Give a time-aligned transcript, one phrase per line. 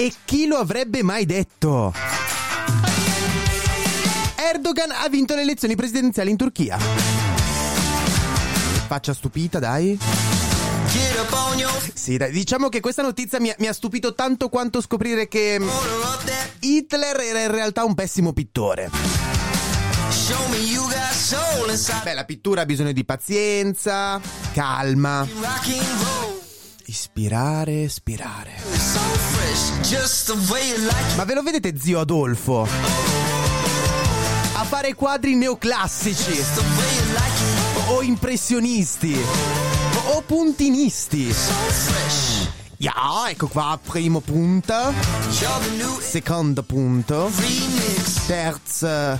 [0.00, 1.92] E chi lo avrebbe mai detto?
[4.36, 6.78] Erdogan ha vinto le elezioni presidenziali in Turchia.
[8.86, 9.98] Faccia stupita, dai.
[11.92, 15.60] Sì, dai, diciamo che questa notizia mi mi ha stupito tanto quanto scoprire che
[16.60, 18.90] Hitler era in realtà un pessimo pittore.
[22.04, 24.20] Beh, la pittura ha bisogno di pazienza,
[24.52, 25.26] calma.
[26.84, 28.67] Ispirare, ispirare.
[31.16, 32.68] Ma ve lo vedete zio Adolfo?
[34.54, 36.44] A fare quadri neoclassici.
[37.86, 39.18] O impressionisti.
[40.10, 41.34] O puntinisti.
[42.76, 44.92] Ja, ecco qua, primo punto.
[46.00, 47.30] Secondo punto.
[48.26, 49.18] Terzo.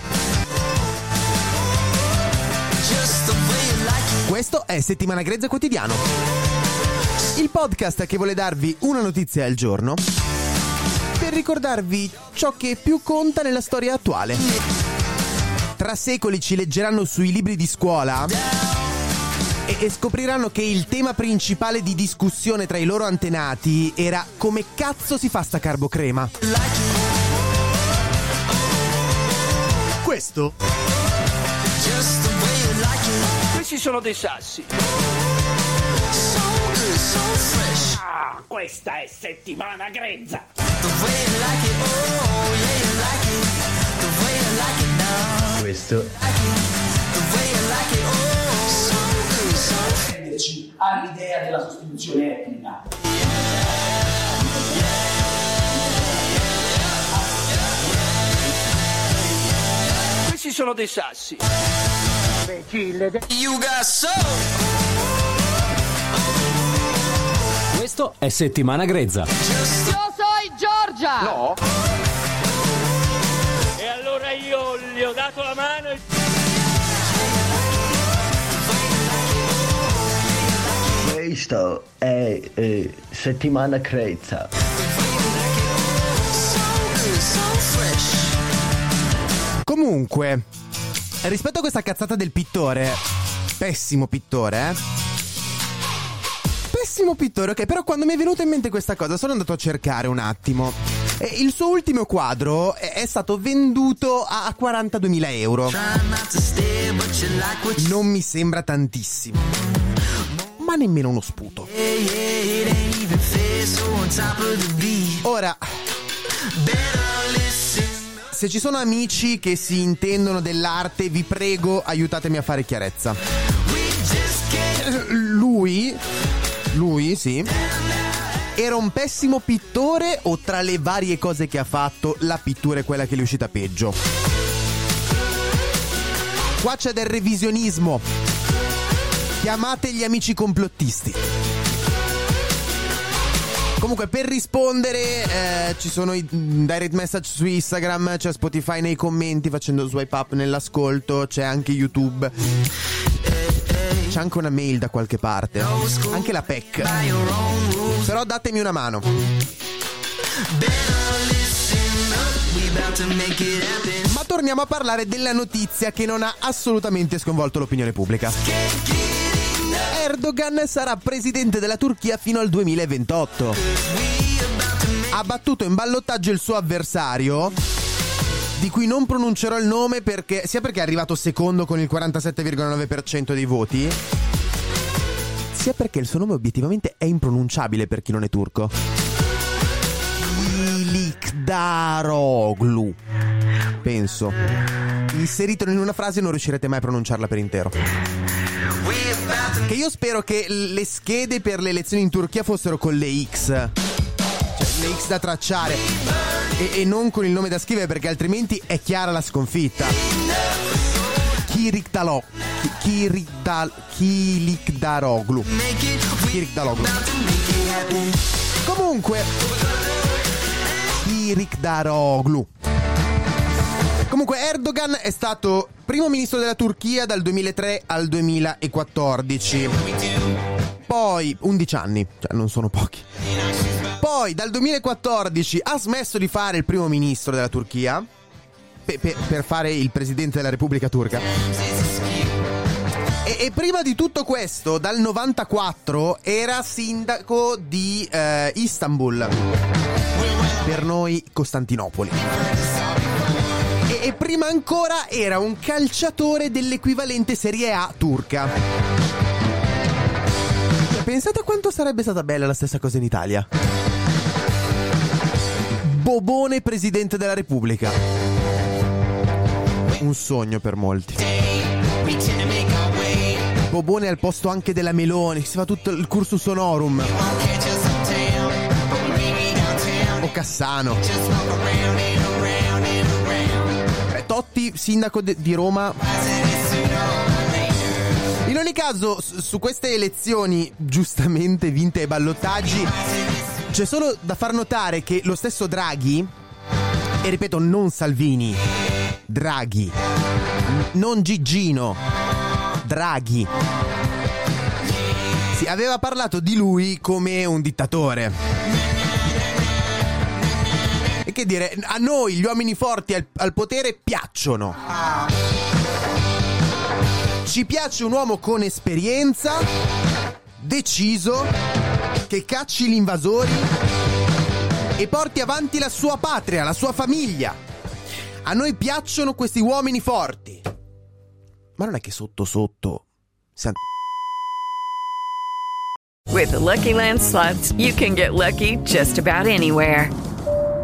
[4.28, 6.57] Questo è Settimana Grezza Quotidiano.
[7.36, 9.94] Il podcast che vuole darvi una notizia al giorno
[11.18, 14.36] per ricordarvi ciò che più conta nella storia attuale.
[15.76, 18.26] Tra secoli ci leggeranno sui libri di scuola
[19.66, 24.64] e, e scopriranno che il tema principale di discussione tra i loro antenati era come
[24.74, 26.30] cazzo si fa sta carbocrema.
[30.04, 30.54] Questo
[33.54, 35.37] Questi sono dei sassi.
[38.00, 40.46] Ah, questa è settimana grezza.
[45.60, 46.04] Questo
[50.38, 52.82] Renderci all'idea della sostituzione etnica.
[60.28, 61.36] Questi sono dei sassi.
[67.98, 69.24] Questo è Settimana Grezza.
[69.24, 70.12] Io sono
[70.56, 71.20] Giorgia!
[71.22, 71.54] No?
[73.76, 75.98] E allora io gli ho dato la mano e...
[81.12, 84.48] Questo è eh, settimana grezza.
[89.64, 90.42] Comunque,
[91.22, 92.92] rispetto a questa cazzata del pittore,
[93.58, 95.07] pessimo pittore, eh?
[96.98, 99.56] Pessimo pittore, ok, però quando mi è venuta in mente questa cosa sono andato a
[99.56, 100.72] cercare un attimo.
[101.18, 105.70] E il suo ultimo quadro è stato venduto a 42.000 euro.
[107.86, 109.38] Non mi sembra tantissimo.
[110.56, 111.68] Ma nemmeno uno sputo.
[115.22, 115.56] Ora,
[118.32, 123.14] se ci sono amici che si intendono dell'arte, vi prego, aiutatemi a fare chiarezza.
[125.10, 125.96] Lui,
[126.78, 127.44] lui, sì,
[128.54, 132.84] era un pessimo pittore o tra le varie cose che ha fatto, la pittura è
[132.84, 133.92] quella che gli è uscita peggio?
[136.62, 138.00] Qua c'è del revisionismo.
[139.40, 141.14] Chiamate gli amici complottisti.
[143.80, 149.50] Comunque, per rispondere, eh, ci sono i direct message su Instagram, c'è Spotify nei commenti
[149.50, 152.30] facendo swipe up nell'ascolto, c'è anche YouTube.
[154.18, 155.64] C'è anche una mail da qualche parte.
[156.10, 156.82] Anche la PEC.
[158.04, 159.00] Però datemi una mano.
[164.12, 168.32] Ma torniamo a parlare della notizia che non ha assolutamente sconvolto l'opinione pubblica.
[170.02, 173.54] Erdogan sarà presidente della Turchia fino al 2028.
[175.10, 177.52] Ha battuto in ballottaggio il suo avversario,
[178.60, 183.32] di cui non pronuncerò il nome perché, sia perché è arrivato secondo con il 47,9%
[183.32, 183.88] dei voti,
[185.52, 188.68] sia perché il suo nome obiettivamente è impronunciabile per chi non è turco.
[190.76, 192.94] Ilikdaroglu.
[193.82, 194.32] Penso.
[195.12, 197.70] Inseritelo in una frase e non riuscirete mai a pronunciarla per intero.
[199.66, 203.77] Che io spero che le schede per le elezioni in Turchia fossero con le X.
[204.58, 205.76] Cioè, le X da tracciare.
[206.58, 209.86] E, e non con il nome da scrivere perché altrimenti è chiara la sconfitta.
[211.46, 212.22] Kirikdalo.
[212.80, 213.72] Kirikdal.
[213.96, 215.44] Kilikdaroglu.
[216.30, 216.84] Kirikdaroglu.
[218.64, 219.22] Comunque,
[221.06, 222.46] Irik Daroglu.
[224.08, 229.68] Comunque Erdogan è stato primo ministro della Turchia dal 2003 al 2014.
[230.86, 233.00] Poi 11 anni, cioè non sono pochi.
[234.10, 238.02] Poi dal 2014 ha smesso di fare il primo ministro della Turchia
[238.82, 241.20] pe- pe- per fare il presidente della Repubblica Turca.
[243.24, 249.28] E, e prima di tutto questo, dal 94 era sindaco di eh, Istanbul.
[250.64, 252.10] Per noi Costantinopoli.
[253.88, 258.48] E, e prima ancora era un calciatore dell'equivalente Serie A turca.
[261.04, 263.46] Pensate a quanto sarebbe stata bella la stessa cosa in Italia.
[266.08, 267.90] Bobone presidente della Repubblica.
[269.98, 271.14] Un sogno per molti.
[273.68, 277.04] Bobone al posto anche della Meloni, si fa tutto il cursus honorum.
[280.22, 280.96] O Cassano.
[284.14, 285.92] Eh, Totti, sindaco de- di Roma.
[288.46, 292.86] In ogni caso, su queste elezioni giustamente vinte ai ballottaggi,
[293.70, 296.26] c'è solo da far notare che lo stesso Draghi,
[297.22, 298.54] e ripeto, non Salvini,
[299.26, 299.90] Draghi,
[300.92, 301.96] non Gigino,
[302.84, 303.46] Draghi,
[305.56, 308.32] si aveva parlato di lui come un dittatore.
[311.38, 314.74] Che dire, a noi gli uomini forti al, al potere piacciono.
[317.44, 319.60] Ci piace un uomo con esperienza,
[320.58, 321.46] deciso,
[322.28, 323.50] che cacci gli invasori
[324.98, 327.54] e porti avanti la sua patria, la sua famiglia.
[328.42, 330.60] A noi piacciono questi uomini forti.
[331.76, 333.06] Ma non è che sotto sotto...
[333.52, 333.76] siamo
[336.30, 340.27] With the Lucky Land slots, you can get lucky just about anywhere.